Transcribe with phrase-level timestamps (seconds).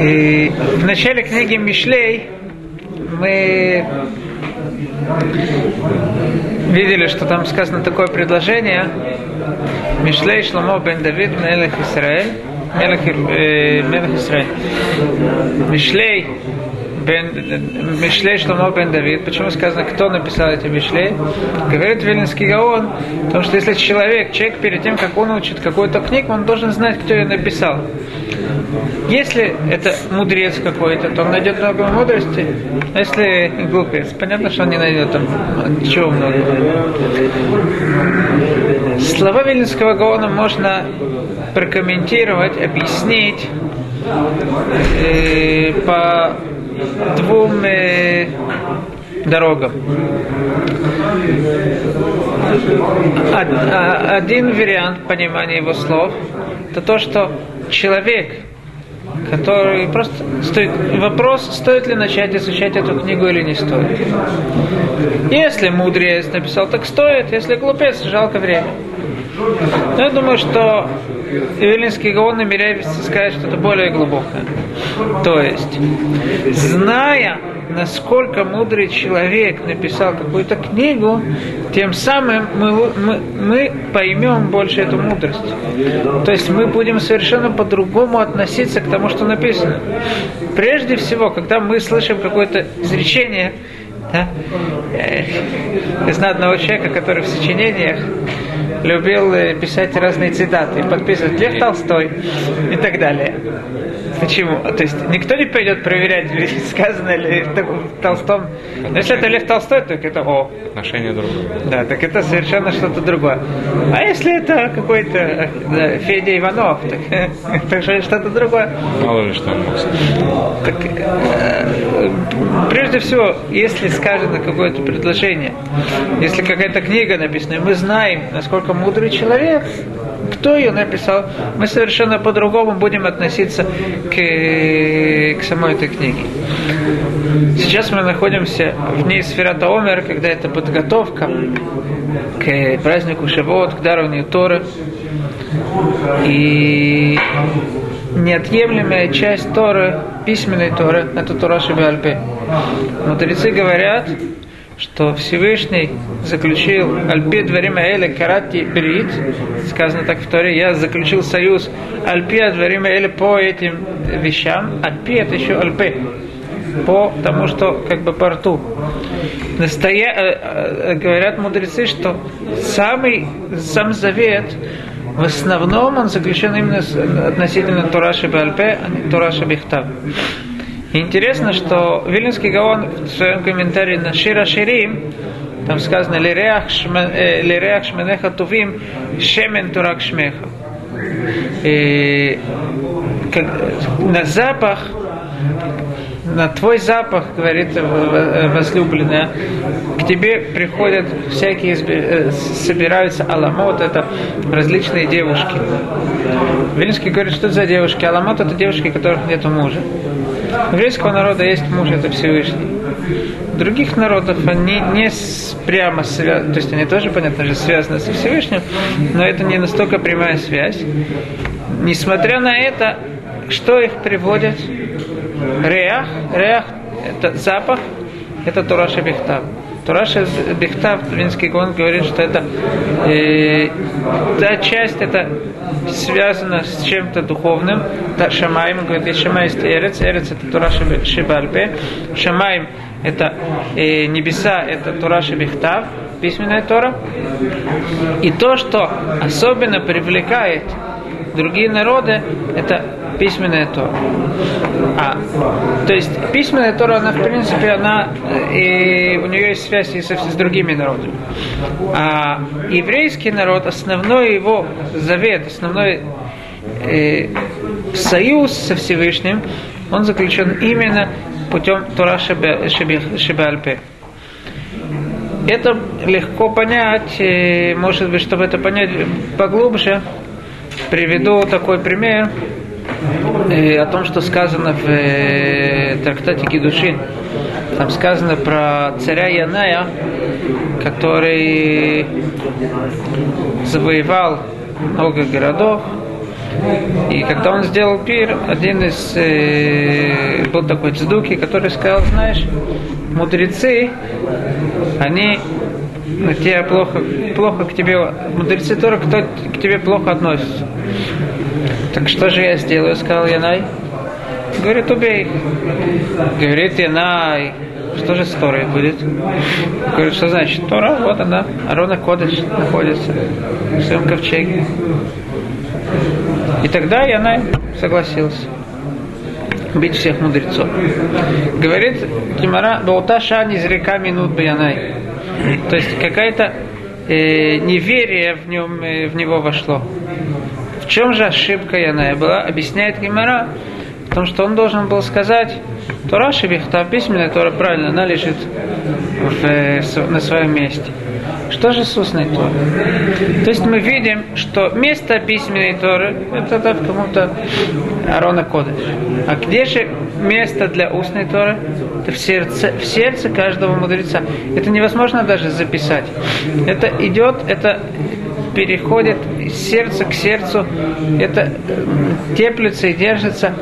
[0.00, 2.30] И в начале книги Мишлей
[3.18, 3.84] мы
[6.68, 8.86] видели, что там сказано такое предложение.
[10.02, 12.32] Мишлей Шломо бен Давид Мелех Исраэль.
[12.78, 14.46] Мелех, э, Мелех Исраэль.
[15.68, 16.26] Мишлей
[17.04, 19.26] бен, Мишлей Шломо бен Давид.
[19.26, 21.12] Почему сказано, кто написал эти Мишлей?
[21.70, 22.90] Говорит Вилинский Гаон,
[23.26, 26.98] потому что если человек, человек перед тем, как он учит какую-то книгу, он должен знать,
[27.00, 27.80] кто ее написал.
[29.08, 32.46] Если это мудрец какой-то, то он найдет много мудрости.
[32.94, 35.26] А если глупец, понятно, что он не найдет там
[35.80, 36.36] ничего много.
[39.00, 40.84] Слова Вильнинского Гаона можно
[41.54, 43.48] прокомментировать, объяснить
[45.04, 46.36] э, по
[47.16, 48.28] двум э,
[49.26, 49.72] дорогам.
[53.32, 56.12] А, один вариант понимания его слов–
[56.70, 57.32] это то, что
[57.70, 58.32] человек,
[59.30, 63.98] который просто стоит вопрос, стоит ли начать изучать эту книгу или не стоит.
[65.30, 68.66] Если мудрец написал, так стоит, если глупец, жалко время.
[69.96, 70.88] Но я думаю, что
[71.58, 74.44] Вилинский Гаон намеряется сказать что-то более глубокое.
[75.24, 75.78] То есть,
[76.52, 77.38] зная,
[77.70, 81.20] насколько мудрый человек написал какую-то книгу,
[81.74, 85.40] тем самым мы, мы, мы поймем больше эту мудрость.
[86.24, 89.80] То есть мы будем совершенно по-другому относиться к тому, что написано.
[90.56, 93.52] Прежде всего, когда мы слышим какое-то изречение,
[94.12, 94.28] да?
[96.06, 98.00] Я знаю одного человека, который в сочинениях
[98.82, 102.10] любил э, писать разные цитаты, подписывать Лев Толстой
[102.72, 103.34] и так далее.
[104.20, 104.60] Почему?
[104.62, 106.30] То есть никто не пойдет проверять,
[106.68, 108.46] сказано ли в Толстом.
[108.78, 110.50] Но если это Лев Толстой, то это о.
[110.66, 111.60] Отношение другое.
[111.70, 113.38] Да, так это совершенно что-то другое.
[113.94, 118.70] А если это какой-то да, Федя Иванов, так, так что-то другое.
[119.04, 119.76] Мало ли что он мог
[120.64, 122.10] так, э,
[122.70, 125.54] Прежде всего, если сказано какое-то предложение,
[126.20, 129.64] если какая-то книга написана, и мы знаем, насколько мудрый человек,
[130.32, 131.26] кто ее написал,
[131.56, 136.24] мы совершенно по-другому будем относиться к, к самой этой книге.
[137.56, 141.28] Сейчас мы находимся в дни Сферата Омер, когда это подготовка
[142.38, 144.64] к празднику Шавот, к дарованию Торы.
[146.24, 147.18] И
[148.14, 152.20] неотъемлемая часть Торы, письменной Торы, это Тора Шибальпе.
[153.06, 154.08] Мудрецы говорят,
[154.80, 155.90] что Всевышний
[156.24, 159.12] заключил Альпи Дварима Эля Карати Брит,
[159.68, 161.70] сказано так в Торе, я заключил союз
[162.06, 163.84] Альпи Дварима Эля по этим
[164.22, 165.96] вещам, Альпи это еще Альпи,
[166.86, 168.58] по тому, что как бы по рту.
[169.58, 170.14] Настоя...
[170.16, 172.16] Э, э, говорят мудрецы, что
[172.62, 173.26] самый
[173.58, 174.56] сам завет
[175.14, 176.78] в основном он заключен именно
[177.28, 179.86] относительно Тураши Бальпе, а не Тураши Бихтав.
[180.92, 185.12] Интересно, что Вильнинский Гаон в своем комментарии на Шира Ширим,
[185.66, 188.80] там сказано «Лиреах э, шменеха тувим
[189.20, 190.48] шемен турак шмеха».
[191.62, 192.40] И
[193.32, 193.46] как,
[194.00, 194.80] на запах
[196.34, 197.68] на твой запах, говорит
[198.54, 199.30] возлюбленная,
[199.98, 204.06] к тебе приходят всякие, э, собираются аламот, это
[204.52, 205.54] различные девушки.
[206.76, 208.04] Вильнинский говорит, что это за девушки?
[208.04, 209.80] Аламот это девушки, которых нет мужа.
[210.72, 212.68] У еврейского народа есть муж, это Всевышний.
[213.54, 215.10] У других народов они не
[215.66, 218.60] прямо связаны, то есть они тоже, понятно же, связаны со Всевышним,
[219.14, 220.78] но это не настолько прямая связь.
[221.82, 222.98] Несмотря на это,
[223.48, 224.56] что их приводит?
[225.64, 226.64] Реах, реах–
[227.08, 227.80] это запах,
[228.44, 229.42] это Тураша Бехтав.
[229.86, 230.26] Тураша
[230.60, 232.44] Бехтав, Винский Гон говорит, что это
[233.06, 233.68] э,
[234.38, 235.28] та часть, это
[235.88, 237.82] связано с чем-то духовным.
[238.18, 241.76] Та, шамаем, говорит, Шамай есть Эрец, Эрец это Тураша Шибальпе.
[242.14, 242.68] Шамаем
[243.02, 243.34] это
[243.76, 245.86] э, небеса, это Тураша Бехтав,
[246.20, 246.98] письменная Тора.
[248.22, 250.64] И то, что особенно привлекает
[251.34, 252.22] другие народы,
[252.56, 253.92] это письменная Тора.
[254.98, 255.18] А,
[255.86, 258.08] то есть письменная Тора, она в принципе, она,
[258.50, 261.12] и у нее есть связь и со, с другими народами.
[261.94, 266.00] А еврейский народ, основной его завет, основной
[266.82, 267.28] э,
[267.94, 269.42] союз со Всевышним,
[269.92, 271.10] он заключен именно
[271.50, 273.80] путем Тора Шебеальпе.
[275.46, 277.20] Это легко понять,
[277.76, 278.90] может быть, чтобы это понять
[279.36, 280.00] поглубже,
[280.90, 282.30] приведу такой пример
[283.78, 286.98] о том, что сказано в э, трактате Гидушин.
[287.78, 289.86] Там сказано про царя Яная,
[290.82, 292.06] который
[293.64, 294.40] завоевал
[294.80, 295.82] много городов,
[297.10, 302.44] И когда он сделал пир, один из э, был такой цдуки, который сказал, знаешь,
[303.14, 303.90] мудрецы,
[304.98, 305.38] они
[306.18, 307.00] на тебя плохо,
[307.34, 307.96] плохо к тебе,
[308.36, 310.66] мудрецы Тора кто к тебе плохо относится.
[311.94, 313.64] Так что же я сделаю, сказал Янай.
[314.62, 315.26] Говорит, убей.
[316.38, 317.52] Говорит, Янай,
[317.98, 318.96] что же с Торой будет?
[319.94, 320.98] Говорит, что значит Тора?
[321.00, 323.12] Вот она, Арона Кодыш находится
[323.72, 324.64] в своем ковчеге.
[326.62, 327.40] И тогда Янай
[327.78, 328.46] согласился
[329.74, 330.68] бить всех мудрецов.
[331.60, 332.06] Говорит
[332.40, 334.94] Кимара, Баута Шани река минут Янай.
[335.68, 336.52] То есть какая-то
[337.08, 339.82] э, неверие в, нем, э, в него вошло.
[340.90, 342.40] Чем же ошибка Яная была?
[342.40, 343.46] Объясняет Гимара,
[344.10, 345.56] в том, что он должен был сказать,
[346.10, 350.90] Тора Шибихта, письменная Тора, правильно, она лежит в, э, на своем месте.
[351.50, 352.50] Что же с устной Торой?
[353.44, 357.36] То есть мы видим, что место письменной Торы это да, в кому-то
[358.08, 358.74] Арона Кодыш.
[359.28, 359.88] А где же
[360.20, 361.56] место для устной Торы?
[362.02, 364.22] Это в сердце, в сердце каждого мудреца.
[364.56, 366.06] Это невозможно даже записать.
[366.66, 367.80] Это идет, это
[368.56, 369.18] переходит
[369.50, 370.66] из сердца к сердцу,
[371.18, 371.52] это
[372.36, 373.52] теплится и держится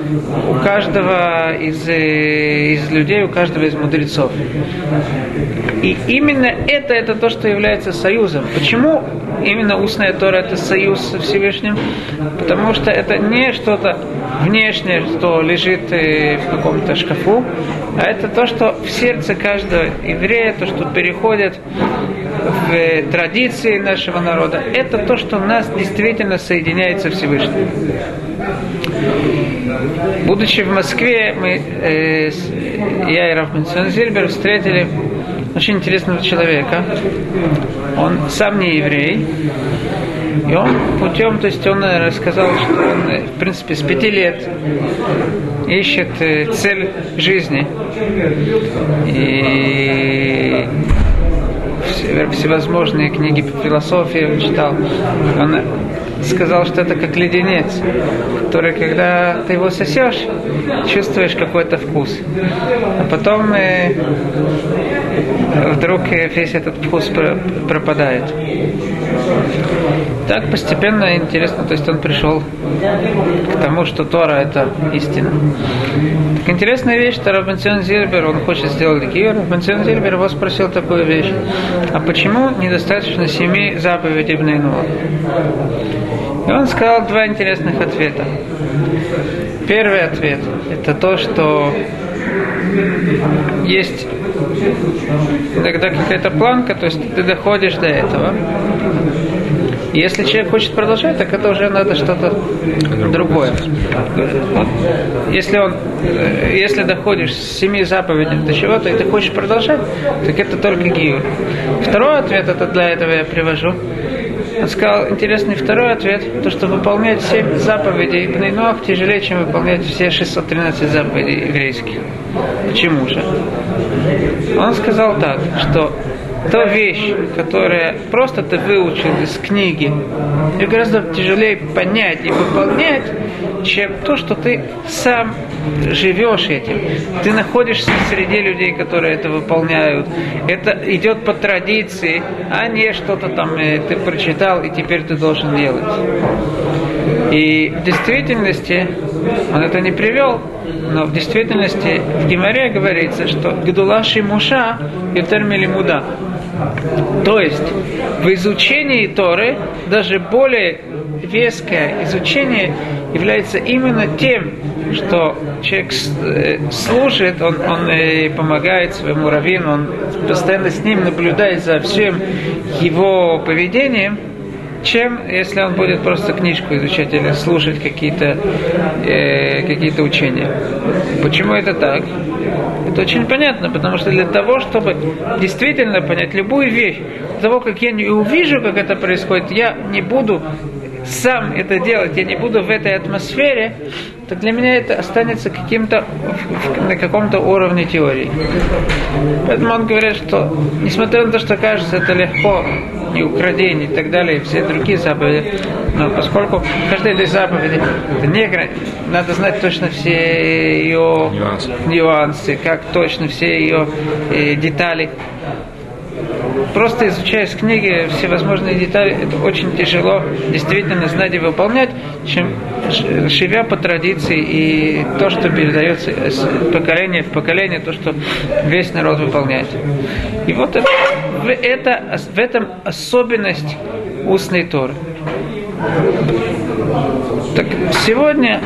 [0.51, 4.31] у каждого из, э, из людей, у каждого из мудрецов.
[5.83, 8.45] И именно это, это то, что является союзом.
[8.55, 9.05] Почему
[9.45, 11.77] именно устная Тора это союз со Всевышним?
[12.39, 13.97] Потому что это не что-то
[14.43, 17.45] внешнее, что лежит э, в каком-то шкафу,
[17.97, 21.59] а это то, что в сердце каждого еврея, то, что переходит
[22.49, 27.69] в э, традиции нашего народа, это то, что нас действительно соединяет со Всевышним.
[30.27, 32.31] Будучи в Москве, мы, э,
[33.09, 34.87] я и Рафминсон Зильбер встретили
[35.55, 36.85] очень интересного человека.
[37.97, 39.27] Он сам не еврей.
[40.49, 40.69] И он
[40.99, 44.49] путем, то есть он рассказал, что он, э, в принципе, с пяти лет
[45.67, 47.67] ищет э, цель жизни.
[49.07, 50.67] И
[52.33, 54.75] всевозможные книги по философии он читал.
[55.39, 55.61] Он
[56.23, 57.81] сказал, что это как леденец,
[58.45, 60.27] который, когда ты его сосешь,
[60.89, 62.19] чувствуешь какой-то вкус.
[62.99, 63.95] А потом э,
[65.75, 67.11] вдруг весь этот вкус
[67.69, 68.25] пропадает.
[70.29, 75.31] Так постепенно интересно, то есть он пришел к тому, что Тора это истина.
[76.37, 79.35] Так интересная вещь, что Рабенцион Зильбер, он хочет сделать гир.
[79.35, 81.33] Рабенцион Зильбер его спросил такую вещь.
[81.95, 84.85] А почему недостаточно семи заповедей Бнейнула?
[86.47, 88.25] И он сказал два интересных ответа.
[89.67, 90.41] Первый ответ–
[90.71, 91.73] это то, что
[93.65, 94.07] есть
[95.57, 98.35] иногда какая-то планка, то есть ты доходишь до этого.
[99.93, 102.31] Если человек хочет продолжать, так это уже надо что-то
[103.11, 103.53] другое.
[105.33, 105.75] Если он,
[106.53, 109.81] если доходишь с семи заповедей до чего-то, и ты хочешь продолжать,
[110.27, 111.23] так это только гиюр.
[111.83, 113.75] Второй ответ, это для этого я привожу.
[114.61, 120.11] Он сказал интересный второй ответ, то что выполнять семь заповедей Бнейнуах тяжелее, чем выполнять все
[120.11, 122.01] 613 заповедей еврейских.
[122.69, 123.23] Почему же?
[124.59, 125.93] Он сказал так, что
[126.51, 129.93] та вещь, которая просто ты выучил из книги,
[130.59, 133.05] ее гораздо тяжелее понять и выполнять,
[133.65, 135.35] чем то, что ты сам
[135.91, 136.81] живешь этим.
[137.23, 140.09] Ты находишься среди людей, которые это выполняют.
[140.47, 145.57] Это идет по традиции, а не что-то там э, ты прочитал и теперь ты должен
[145.57, 145.85] делать.
[147.33, 148.89] И в действительности,
[149.53, 150.41] он это не привел,
[150.93, 154.79] но в действительности в Гимаре говорится, что Гдулаши Муша
[155.15, 156.03] и Термилимуда.
[157.25, 157.63] То есть
[158.23, 160.81] в изучении Торы даже более
[161.23, 162.75] веское изучение
[163.13, 164.53] является именно тем,
[164.93, 169.89] что человек э, служит, он, он э, помогает своему раввину, он
[170.27, 172.21] постоянно с ним наблюдает за всем
[172.81, 174.19] его поведением,
[174.83, 178.37] чем если он будет просто книжку изучать или слушать какие-то
[179.05, 180.51] э, какие учения.
[181.23, 182.03] Почему это так?
[182.89, 184.97] Это очень понятно, потому что для того, чтобы
[185.41, 186.99] действительно понять любую вещь,
[187.41, 190.43] того, как я не увижу, как это происходит, я не буду
[191.09, 193.75] сам это делать, я не буду в этой атмосфере,
[194.29, 196.05] то для меня это останется каким-то
[196.87, 198.31] на каком-то уровне теории.
[199.47, 202.65] Поэтому он говорит, что несмотря на то, что кажется это легко,
[203.15, 205.61] не укради, и так далее, и все другие заповеди,
[205.97, 207.81] но поскольку каждая из заповедей,
[208.19, 208.49] это не
[209.11, 213.89] надо знать точно все ее нюансы, нюансы как точно все ее
[214.31, 215.11] э, детали,
[216.75, 221.91] просто изучая из книги всевозможные детали, это очень тяжело действительно знать и выполнять,
[222.27, 222.55] чем
[223.29, 226.39] живя по традиции и то, что передается с
[226.73, 228.15] поколения в поколение, то, что
[228.65, 229.69] весь народ выполняет.
[230.47, 230.89] И вот это,
[231.47, 233.77] это, в этом особенность
[234.27, 234.95] устной Торы.
[237.55, 237.67] Так
[238.07, 238.61] сегодня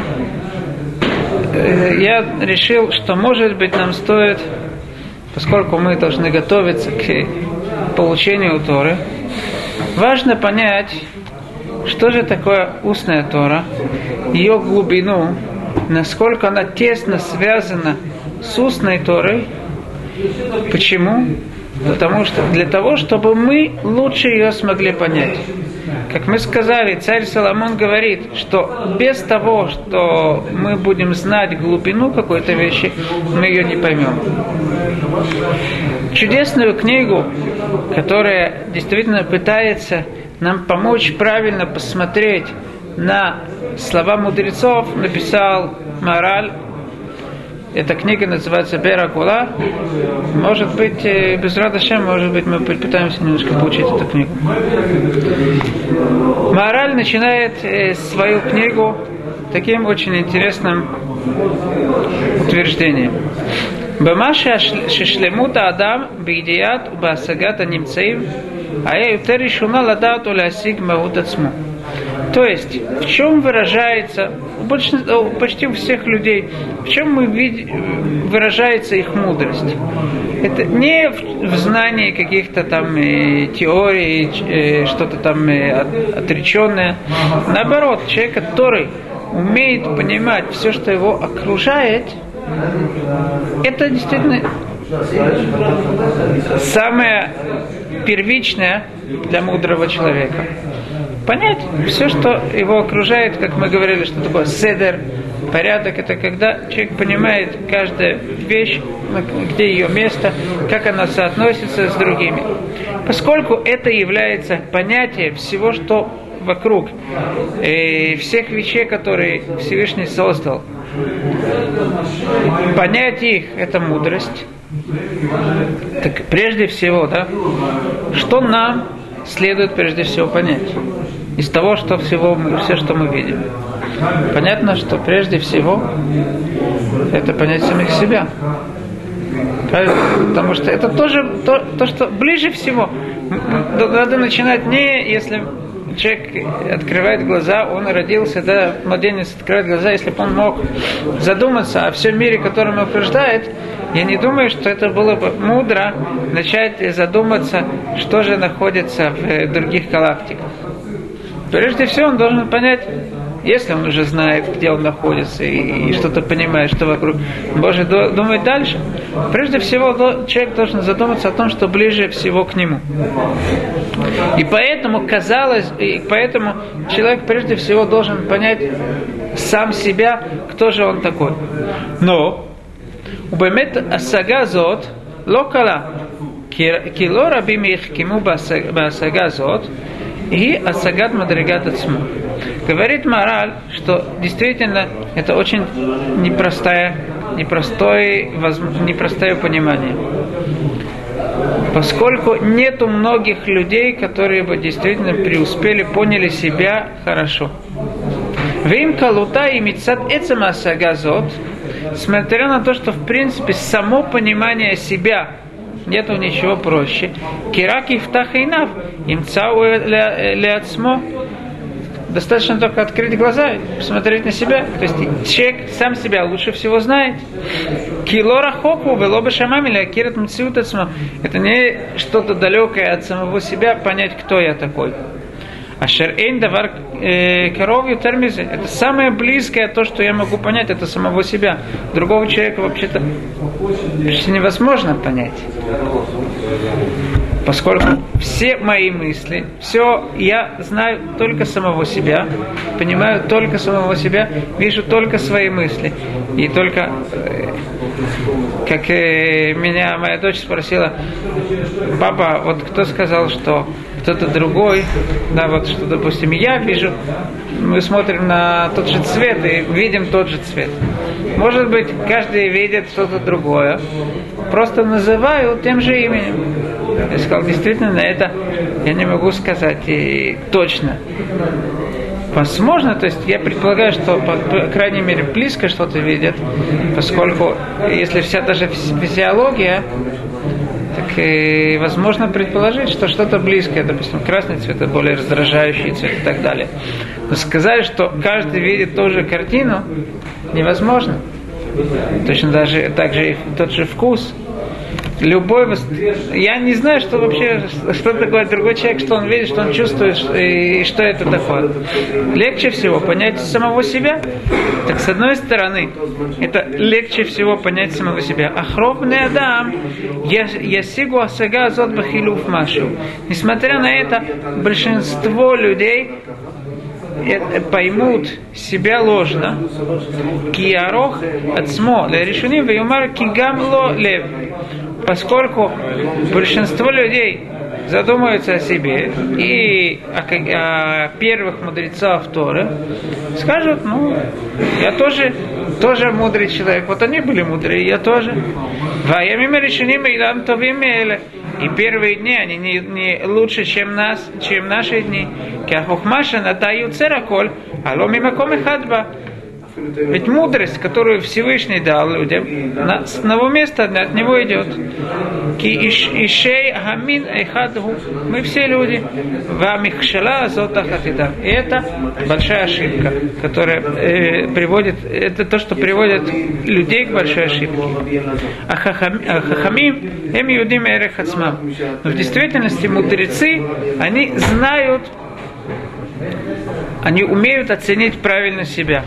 [1.55, 4.39] э, я решил, что может быть нам стоит,
[5.35, 7.03] поскольку мы должны готовиться к
[7.93, 8.97] получению Торы,
[9.97, 10.95] важно понять,
[11.87, 13.65] что же такое устная Тора,
[14.33, 15.35] ее глубину,
[15.89, 17.97] насколько она тесно связана
[18.43, 19.47] с устной Торой.
[20.71, 21.27] Почему?
[21.87, 25.37] Потому что для того, чтобы мы лучше ее смогли понять.
[26.13, 32.53] Как мы сказали, царь Соломон говорит, что без того, что мы будем знать глубину какой-то
[32.53, 32.93] вещи,
[33.35, 34.21] мы ее не поймем.
[36.15, 37.25] Чудесную книгу,
[37.95, 40.05] которая действительно пытается
[40.41, 42.47] нам помочь правильно посмотреть
[42.97, 43.45] на
[43.77, 46.53] слова мудрецов, написал Мораль
[47.75, 49.49] эта книга называется Бера Кула.
[50.35, 54.31] Может быть, э, без радости, может быть, мы попытаемся немножко получить эту книгу.
[56.53, 58.99] Мораль начинает э, свою книгу
[59.53, 60.87] таким очень интересным
[62.47, 63.13] утверждением.
[64.02, 64.34] במה
[64.88, 68.20] ששלמות האדם בידיעת ובהשגת הנמצאים
[68.86, 71.50] היה יותר ראשונה לדעת ולהשיג מהות עצמו.
[72.34, 74.32] То есть, в чем выражается,
[74.62, 76.50] у, большинства, у почти у всех людей,
[76.84, 79.76] в чем мы видим, выражается их мудрость?
[80.44, 86.98] Это не в, в знании каких-то там э, теорий, э, что-то там э, отреченное.
[87.48, 88.90] Наоборот, человек, который
[89.34, 92.04] умеет понимать все, что его окружает,
[93.65, 94.43] это действительно
[96.59, 97.31] самое
[98.07, 98.87] первичное
[99.31, 100.47] для мудрого человека
[101.27, 105.01] понять все, что его окружает, как мы говорили, что такое седер,
[105.53, 108.81] порядок, это когда человек понимает каждую вещь,
[109.53, 110.33] где ее место,
[110.71, 112.43] как она соотносится с другими.
[113.07, 116.89] Поскольку это является понятие всего, что вокруг,
[117.63, 120.63] и всех вещей, которые Всевышний создал,
[122.77, 124.47] понять их– это мудрость.
[126.03, 127.29] Так прежде всего, да,
[128.15, 128.89] что нам
[129.25, 130.73] следует прежде всего понять?
[131.37, 133.43] из того, что всего все, что мы видим.
[134.35, 135.83] Понятно, что прежде всего
[137.13, 138.29] это понять самих себя.
[139.71, 142.91] Потому что это тоже то, то, что ближе всего.
[143.79, 145.43] Надо начинать не если
[145.97, 150.59] человек открывает глаза, он родился, да, младенец открывает глаза, если бы он мог
[151.21, 153.51] задуматься о всем мире, который его окружает,
[153.95, 155.95] я не думаю, что это было бы мудро
[156.33, 157.67] начать задуматься,
[157.99, 160.47] что же находится в других галактиках.
[161.51, 162.89] Прежде всего он должен понять,
[163.45, 167.17] если он уже знает, где он находится и, и что-то понимает, что вокруг,
[167.55, 168.79] он может думать дальше.
[169.33, 169.93] Прежде всего
[170.27, 172.81] человек должен задуматься о том, что ближе всего к нему.
[174.39, 176.55] И поэтому казалось, и поэтому
[176.95, 178.61] человек прежде всего должен понять
[179.37, 180.23] сам себя,
[180.53, 181.33] кто же он такой.
[182.01, 182.49] Но
[183.31, 184.89] у Бемет Асага Зот
[185.27, 186.09] Локала
[186.51, 189.69] Кило Рабим Ихкиму Басага Зот
[190.31, 192.01] и Асагат Мадригат Ацму.
[192.67, 195.65] Говорит мораль, что действительно это очень
[196.19, 196.97] непростое,
[197.37, 198.31] непростое,
[198.87, 199.95] непростое понимание.
[201.75, 207.51] Поскольку нету многих людей, которые бы действительно преуспели, поняли себя хорошо.
[208.65, 211.33] Вим калута и мицат эцема сагазот,
[211.95, 215.37] смотря на то, что в принципе само понимание себя
[215.87, 217.11] нету ничего проще.
[217.53, 218.71] Кираки в тахайнав,
[219.07, 221.01] им цау леацмо.
[222.13, 224.67] Достаточно только открыть глаза, посмотреть на себя.
[224.79, 224.97] То есть
[225.35, 227.17] человек сам себя лучше всего знает.
[228.05, 230.17] Килора хоку, велоба шамамиля, кират
[231.23, 234.93] Это не что-то далекое от самого себя, понять, кто я такой.
[235.79, 238.43] А шерейн давар э, коровью термизе.
[238.43, 241.59] Это самое близкое то, что я могу понять, это самого себя.
[241.95, 243.03] Другого человека вообще-то
[244.05, 245.33] почти невозможно понять.
[247.47, 247.87] Поскольку
[248.21, 252.29] все мои мысли, все я знаю только самого себя,
[252.79, 255.93] понимаю только самого себя, вижу только свои мысли.
[256.37, 257.53] И только, э,
[258.69, 260.93] как э, меня моя дочь спросила,
[262.01, 263.67] папа, вот кто сказал, что
[264.03, 264.85] кто-то другой,
[265.35, 266.93] да, вот что, допустим, я вижу,
[267.61, 270.71] мы смотрим на тот же цвет и видим тот же цвет.
[271.37, 273.81] Может быть, каждый видит что-то другое,
[274.51, 276.62] просто называют тем же именем.
[276.97, 278.33] Я сказал, действительно, на это
[278.85, 280.99] я не могу сказать и точно.
[282.35, 286.35] Возможно, то есть я предполагаю, что по, по крайней мере близко что-то видят,
[286.97, 287.55] поскольку
[287.91, 289.83] если вся даже физиология,
[290.97, 296.25] так и возможно предположить, что что-то близкое, допустим, красный цвет это более раздражающий цвет и
[296.25, 296.69] так далее.
[297.29, 299.83] Но сказать, что каждый видит ту же картину,
[300.55, 301.17] невозможно.
[302.27, 304.35] Точно даже так же и тот же вкус
[305.23, 305.77] любой
[306.33, 307.63] я не знаю, что вообще,
[307.93, 311.71] что такое другой человек, что он видит, что он чувствует, и что это такое.
[312.35, 314.21] Легче всего понять самого себя.
[314.89, 315.91] Так с одной стороны,
[316.41, 318.53] это легче всего понять самого себя.
[318.55, 319.75] Ахробный Адам,
[320.25, 322.91] я сигу асага азот бахилуф машу.
[323.29, 324.23] Несмотря на это,
[324.63, 326.11] большинство людей
[327.71, 329.59] поймут себя ложно.
[330.53, 331.23] Киарох
[331.57, 334.27] отсмо решуним веюмар кигам ло лев
[335.07, 335.71] поскольку
[336.33, 337.49] большинство людей
[337.89, 342.69] задумаются о себе и о, о первых мудрецах Торы,
[343.37, 344.17] скажут, ну,
[344.81, 345.35] я тоже,
[345.81, 346.85] тоже мудрый человек.
[346.87, 348.35] Вот они были мудрые, я тоже.
[351.61, 355.29] И первые дни, они не, не лучше, чем, нас, чем наши дни.
[355.69, 357.53] Кяхухмаша натаю цераколь,
[357.85, 359.07] аломи маком и хадба.
[359.77, 364.67] Ведь мудрость, которую Всевышний дал людям, на, с одного места от него идет.
[365.59, 367.27] Ки ишей хамин.
[368.29, 369.03] Мы все люди.
[369.49, 371.33] Вамихшала зотахатида.
[371.43, 371.85] И это
[372.29, 376.23] большая ошибка, которая э, приводит, это то, что приводит
[376.67, 378.23] людей к большой ошибке.
[378.69, 381.19] А хахамим, эм юдим эрех
[382.05, 383.63] Но в действительности мудрецы,
[383.99, 385.11] они знают,
[387.03, 389.05] они умеют оценить правильно себя.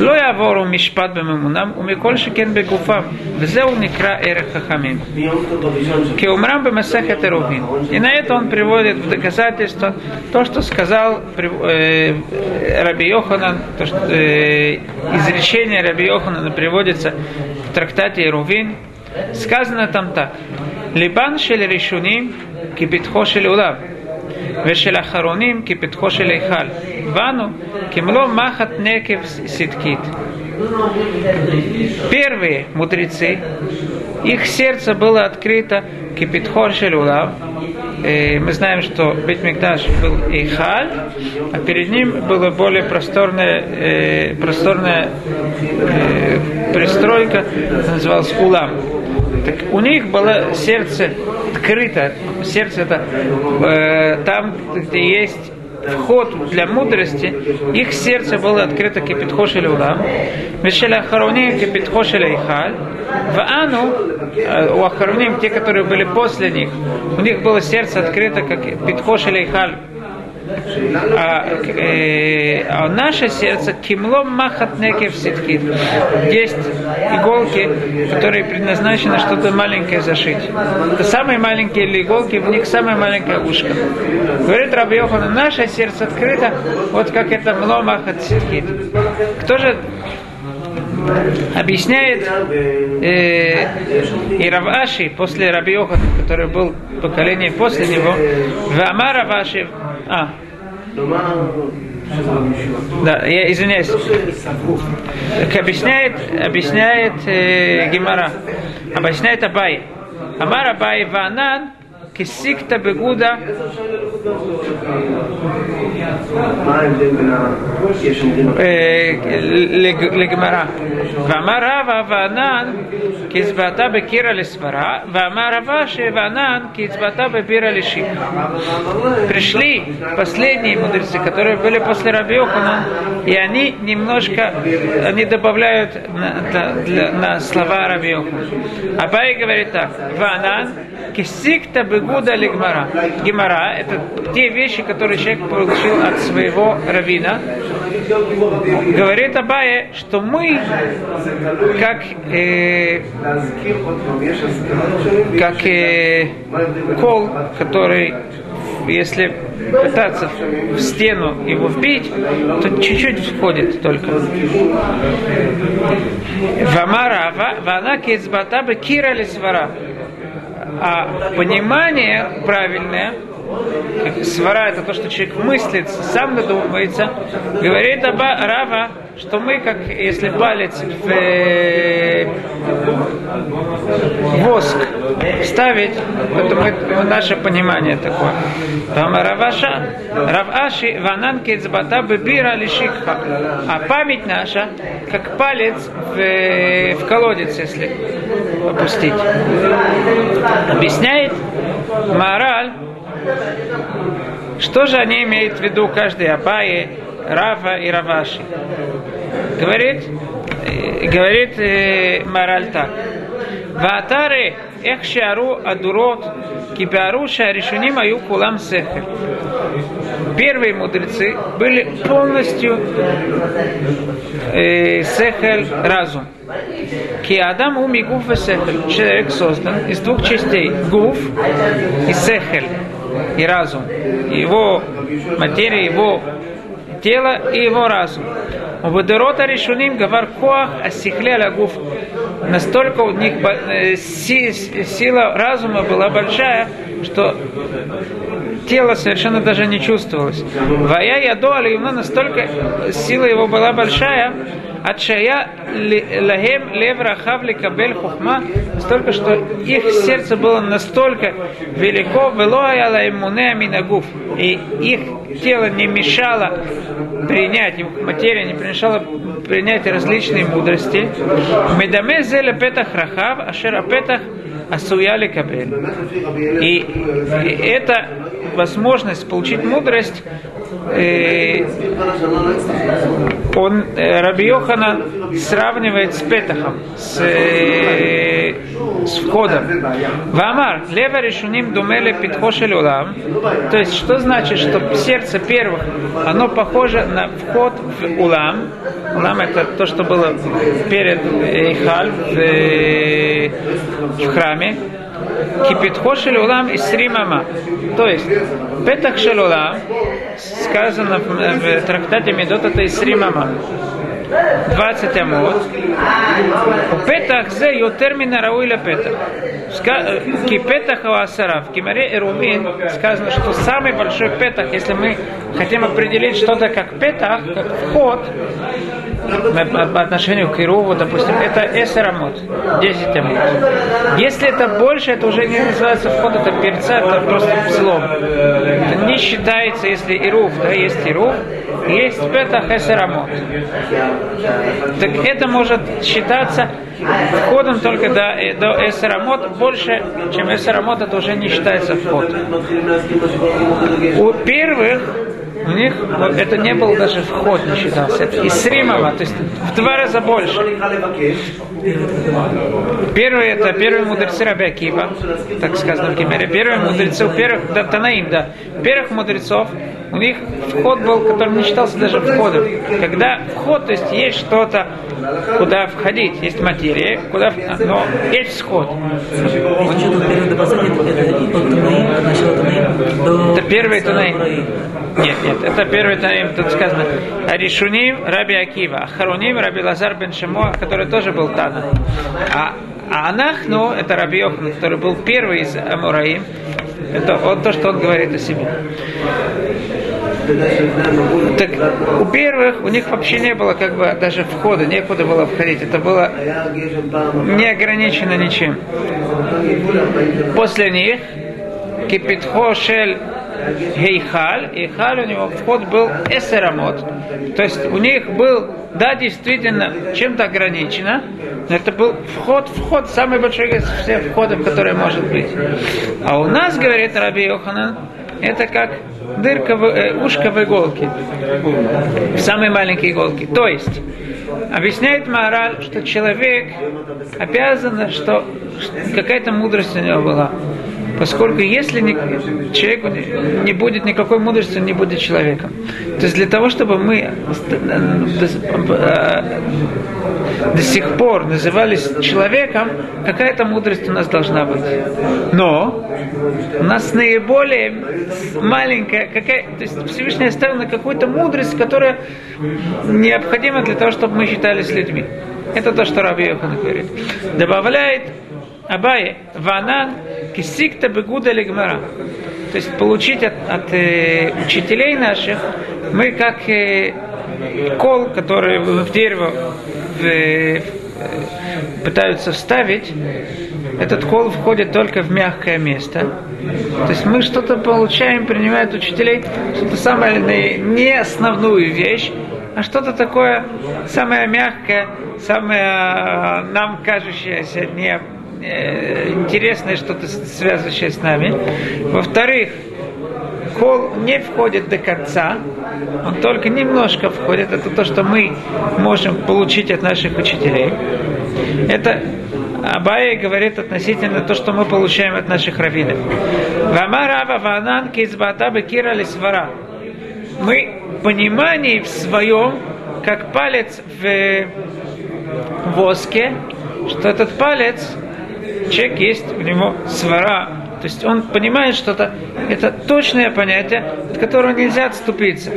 [0.00, 3.02] לא יעבורו משפט בממונם ומכל שכן בגופם
[3.38, 4.98] וזהו некра ערך חכמים
[6.16, 9.94] כאומרם במסכת עירובין и на это он приводит в доказательство
[10.32, 12.14] то, что сказал э,
[12.82, 14.78] Раби Йоханан, то, что, э,
[15.14, 17.14] изречение Раби Йоханана приводится
[17.70, 18.76] в трактате Ирувин,
[19.32, 20.32] сказано там так.
[20.94, 22.34] Либан шель решуним
[22.76, 23.76] кипитхо шель улав.
[24.64, 26.66] ושל אחרונים כפתחו של היכל,
[27.12, 27.44] ואנו
[27.90, 29.98] כמלוא מחט некев ситкит.
[32.10, 33.38] Первые мудрецы,
[34.24, 35.84] их сердце было открыто
[36.18, 37.30] кипитхор шелулав.
[37.98, 40.90] Мы знаем, что Бетмикдаш был Ихаль,
[41.52, 45.08] а перед ним была более просторная, э, просторная
[45.60, 46.38] э,
[46.72, 47.44] пристройка,
[47.90, 48.70] называлась Улам.
[49.44, 51.10] Так у них было сердце
[51.61, 52.13] открыто.
[52.43, 53.03] Сердце это
[53.65, 55.51] э, там, где есть
[55.87, 57.27] вход для мудрости,
[57.73, 60.01] их сердце было открыто кипитхош или улам.
[60.63, 62.75] Вешеля ахароним кипитхош или ихаль.
[63.33, 63.93] В Ану,
[64.35, 66.69] э, у ахароним, те, которые были после них,
[67.17, 69.75] у них было сердце открыто как питхош или ихаль
[71.17, 75.61] а, э, а наше сердце кимлом махат некев ситкит.
[76.31, 76.57] Есть
[77.13, 77.69] иголки,
[78.13, 80.49] которые предназначены что-то маленькое зашить.
[80.93, 83.69] Это самые маленькие иголки, в них самое маленькое ушко.
[84.39, 86.53] Говорит Раби Йохана, наше сердце открыто,
[86.91, 88.65] вот как это мло махат ситкит.
[89.41, 89.77] Кто же
[91.55, 92.27] объясняет
[93.01, 98.13] э, и Раваши после Раби Йохана, который был поколение после него,
[98.75, 99.67] Вама Раваши,
[100.07, 100.33] а,
[103.05, 103.87] да, я извиняюсь.
[103.87, 108.31] Так объясняет, объясняет э, Гимара,
[108.93, 109.83] объясняет Абай.
[110.39, 111.71] Амар Абай Ванан
[112.20, 113.34] כסיקתא בגודה
[120.12, 120.64] לגמרא.
[121.28, 122.72] ואמר רבא וענן
[123.30, 128.04] כצבעתה בקירה לסברה, ואמר רבא וענן כצבעתה בבירה לשיק.
[129.28, 129.82] Пришли
[130.16, 132.84] последние мудрецы, которые были после Раби Йохана,
[133.26, 134.52] и они немножко,
[135.04, 136.30] они добавляют на,
[136.84, 138.42] для, на слова Раби Йохана.
[138.98, 140.68] Абай говорит так, Ванан,
[141.14, 142.89] кисикта бы Гуда или Гмара.
[143.23, 144.01] Гемара– это
[144.33, 147.39] те вещи, которые человек получил от своего равина.
[148.97, 150.59] Говорит Абае, что мы,
[151.79, 153.01] как, э,
[155.39, 156.27] как э,
[156.99, 158.13] кол, который,
[158.87, 159.33] если
[159.83, 160.29] пытаться
[160.73, 162.11] в стену его вбить,
[162.61, 164.07] то чуть-чуть входит только.
[166.75, 169.71] Вамара, вана кицбата бы кира свара
[170.83, 173.13] а понимание правильное,
[174.23, 177.09] свара это то, что человек мыслит, сам додумывается,
[177.61, 182.27] говорит Аба, Рава, что мы, как если палец в э,
[184.43, 184.77] воск
[185.43, 185.91] ставить,
[186.35, 188.33] это мы, наше понимание такое.
[188.95, 193.19] Там Раваша, Раваши, Ванан Кецбата Бебира Лишикха.
[193.67, 194.69] А память наша,
[195.11, 197.91] как палец в, э, в колодец, если
[198.69, 199.13] опустить.
[200.69, 201.33] Объясняет
[202.07, 202.71] Мораль,
[204.59, 206.89] что же они имеют в виду каждый Абаи,
[207.27, 208.41] Рава и Раваши?
[209.59, 210.07] Говорит,
[210.65, 212.89] э, говорит э, Мораль так.
[213.73, 216.25] Ватары эх шару адурот
[216.77, 219.05] кипиару шаришуним аю кулам сехер.
[220.37, 222.79] Первые мудрецы были полностью
[224.53, 226.25] э, сехель разум.
[227.23, 228.89] Ки Адам ум и гуф и сехель.
[228.89, 230.71] Человек создан из двух частей.
[230.89, 231.17] Гуф
[232.07, 232.67] и сехель.
[233.37, 233.83] И разум.
[233.87, 234.81] Его
[235.37, 236.21] материя, его
[237.01, 238.23] тело и его разум.
[238.83, 241.71] У Бадерота решуним гавар коах асихле лагуф.
[242.49, 246.67] Настолько у них э, сила разума была большая,
[247.03, 247.35] что
[248.67, 250.43] тело совершенно даже не чувствовалось.
[250.67, 252.47] Вая ядо алиюна настолько
[252.91, 254.33] сила его была большая,
[254.83, 258.43] от шая лагем лев рахав кабель хухма,
[258.73, 261.33] настолько, что их сердце было настолько
[261.75, 264.05] велико, велоя лаймуне минагуф,
[264.37, 266.65] и их тело не мешало
[267.27, 268.99] принять, материя не мешала
[269.47, 271.09] принять различные мудрости.
[271.79, 274.21] Медаме зеле петах рахав, ашера петах
[274.71, 275.69] асуяли кабель.
[276.63, 276.79] И
[277.67, 278.20] это
[278.55, 280.23] возможность получить мудрость,
[280.91, 281.65] э,
[283.55, 285.01] он, э, Раби Йохана
[285.35, 288.53] сравнивает с Петахом, с, э,
[289.05, 289.63] с входом.
[290.31, 293.15] Вамар, лева решуним думеле питхошель улам.
[293.69, 295.81] То есть, что значит, что сердце первых,
[296.25, 298.69] оно похоже на вход в улам.
[299.15, 300.35] Улам это то, что было
[300.89, 303.49] перед Эйхаль в, э,
[304.17, 305.00] в храме.
[305.67, 307.45] Кипитхо шелулам и сримама.
[307.97, 308.27] То есть,
[308.85, 309.77] петах шелулам,
[310.37, 313.49] сказано в, трактате Медот, это Исримама.
[314.31, 315.63] 20 амот.
[317.05, 319.13] Петах зе йотер мина рауиля петах.
[320.47, 321.61] Ки петах асара.
[321.61, 325.17] В Кимаре Эрумин сказано, что самый большой петах, если мы
[325.57, 328.25] хотим определить что-то как петах, как вход,
[329.93, 332.41] по отношению к Ируву, допустим, это эсерамот,
[332.81, 333.37] 10 амот.
[334.17, 338.03] Если это больше, это уже не называется вход, это перца, это просто слом.
[338.03, 341.35] Это не считается, если Ирув, да, есть Ирув,
[341.87, 343.29] есть петах эсерамот.
[344.99, 346.69] Так это может считаться
[347.47, 350.03] входом только до, до эсерамот, больше,
[350.33, 352.29] чем эсерамот, это уже не считается вход.
[354.17, 355.20] У первых
[355.81, 355.93] них
[356.37, 358.23] это не был даже вход, не считался.
[358.23, 360.59] Это из Римова, то есть в два раза больше.
[363.15, 365.13] Первый это первые мудрецы Раби Акива,
[365.59, 366.47] так сказано в Кемере.
[366.47, 368.49] Первые мудрецы, у первых, да, Танаим, да,
[368.83, 369.69] первых мудрецов,
[370.11, 370.37] у них
[370.69, 372.65] вход был, который не считался даже входом.
[372.99, 374.87] Когда вход, то есть есть что-то,
[375.57, 378.89] куда входить, есть материя, куда, но есть вход.
[383.57, 384.37] Это первый Танаим.
[385.17, 387.05] Нет, нет, это первый Танаим, тут сказано.
[387.47, 391.85] Аришуним Раби Акива, Харуним Раби Лазар бен Шимо, который тоже был Тана.
[392.53, 392.75] А,
[393.09, 396.43] а Анахну, это Раби Йохан, который был первый из Амураим,
[397.13, 398.67] это вот то, что он говорит о себе.
[401.57, 401.69] Так
[402.21, 405.81] у первых у них вообще не было как бы даже входа, некуда было входить.
[405.81, 406.31] Это было
[407.57, 408.77] не ограничено ничем.
[410.55, 411.19] После них
[412.09, 413.17] кипитхо шель
[413.95, 417.05] Гейхаль, и Халь у него вход был эсерамот.
[417.55, 421.23] То есть у них был, да, действительно, чем-то ограничено,
[421.69, 425.47] но это был вход, вход, самый большой из всех входов, который может быть.
[426.25, 427.97] А у нас, говорит Раби Йоханан,
[428.41, 428.91] это как
[429.37, 431.09] дырка в, э, ушко в иголке,
[432.35, 433.47] в самой маленькой иголке.
[433.47, 434.01] То есть,
[434.73, 436.73] объясняет мораль, что человек
[437.39, 438.45] обязан, что
[439.15, 440.51] какая-то мудрость у него была.
[441.21, 442.13] Поскольку если не,
[442.73, 443.09] человеку
[443.63, 445.69] не будет никакой мудрости, он не будет человеком.
[446.17, 447.31] То есть для того, чтобы мы
[448.39, 448.47] до,
[450.75, 452.89] до сих пор назывались человеком,
[453.23, 454.81] какая-то мудрость у нас должна быть.
[455.53, 456.09] Но
[456.79, 457.93] у нас наиболее
[458.59, 462.17] маленькая, какая, то есть Всевышний оставил на какую-то мудрость, которая
[463.05, 465.23] необходима для того, чтобы мы считались людьми.
[465.75, 467.05] Это то, что Раби Йохан говорит.
[467.59, 468.23] Добавляет
[468.91, 470.15] Абай, Ванан,
[470.53, 472.01] Кисикта Бегуда Лигмара.
[472.73, 475.59] то есть получить от, от э, учителей наших,
[476.11, 477.13] мы как э,
[477.97, 479.73] кол, который в дерево
[480.19, 480.81] в, э,
[482.03, 483.13] пытаются вставить,
[483.97, 486.29] этот кол входит только в мягкое место.
[487.05, 489.41] То есть мы что-то получаем, принимая от учителей,
[489.77, 492.29] что-то самое не основную вещь,
[492.75, 493.65] а что-то такое
[494.07, 495.07] самое мягкое,
[495.39, 498.19] самое э, нам кажущееся не
[498.61, 501.53] интересное, что-то связывающее с нами.
[502.11, 502.69] Во-вторых,
[503.79, 505.57] кол не входит до конца,
[506.25, 507.71] он только немножко входит.
[507.71, 508.53] Это то, что мы
[508.99, 510.93] можем получить от наших учителей.
[511.89, 512.21] Это
[512.83, 516.17] Абай говорит относительно то, что мы получаем от наших раввинов.
[516.93, 519.69] Вамарава ванан кизбата бекира лисвара.
[520.61, 522.79] Мы понимании в своем,
[523.23, 524.65] как палец в
[525.95, 526.53] воске,
[527.09, 528.15] что этот палец,
[528.91, 532.33] человек есть, у него свара, то есть он понимает что-то,
[532.69, 535.71] это точное понятие, от которого нельзя отступиться.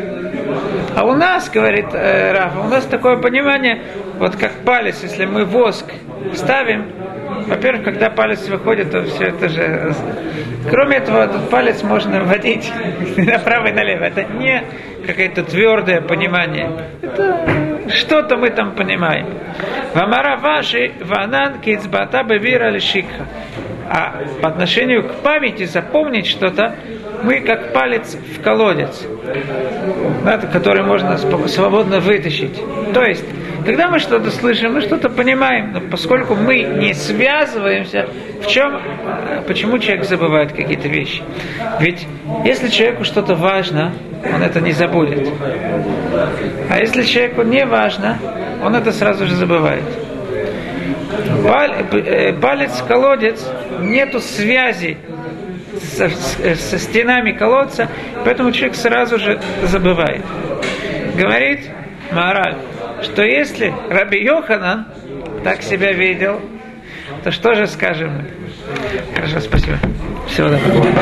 [0.94, 3.82] А у нас, говорит э, Рафа, у нас такое понимание,
[4.18, 5.86] вот как палец, если мы воск
[6.34, 6.92] ставим,
[7.46, 9.94] во-первых, когда палец выходит, то все это же...
[10.70, 12.70] Кроме этого, этот палец можно вводить
[13.16, 14.04] направо и налево.
[14.04, 14.62] Это не
[15.06, 16.70] какое-то твердое понимание.
[17.02, 19.26] Это что-то мы там понимаем.
[19.94, 23.26] Вамара ваши ванан кицбата бевира лишикха.
[23.88, 26.74] А по отношению к памяти запомнить что-то,
[27.22, 29.06] мы как палец в колодец,
[30.52, 32.60] который можно свободно вытащить.
[32.92, 33.24] То есть,
[33.64, 38.08] когда мы что-то слышим, мы что-то понимаем, но поскольку мы не связываемся,
[38.42, 38.80] в чем,
[39.46, 41.22] почему человек забывает какие-то вещи?
[41.80, 42.06] Ведь
[42.44, 43.94] если человеку что-то важно,
[44.34, 45.28] он это не забудет.
[46.70, 48.18] А если человеку не важно,
[48.62, 49.84] он это сразу же забывает.
[51.44, 53.46] Э, палец, колодец,
[53.80, 54.96] нету связи
[55.96, 57.88] со, со стенами колодца,
[58.24, 60.22] поэтому человек сразу же забывает.
[61.16, 61.70] Говорит
[62.10, 62.56] мораль,
[63.02, 64.86] что если Раби Йоханан
[65.44, 66.40] так себя видел,
[67.22, 68.24] то что же скажем мы?
[69.14, 69.78] Хорошо, спасибо.
[70.26, 71.00] Всего доброго.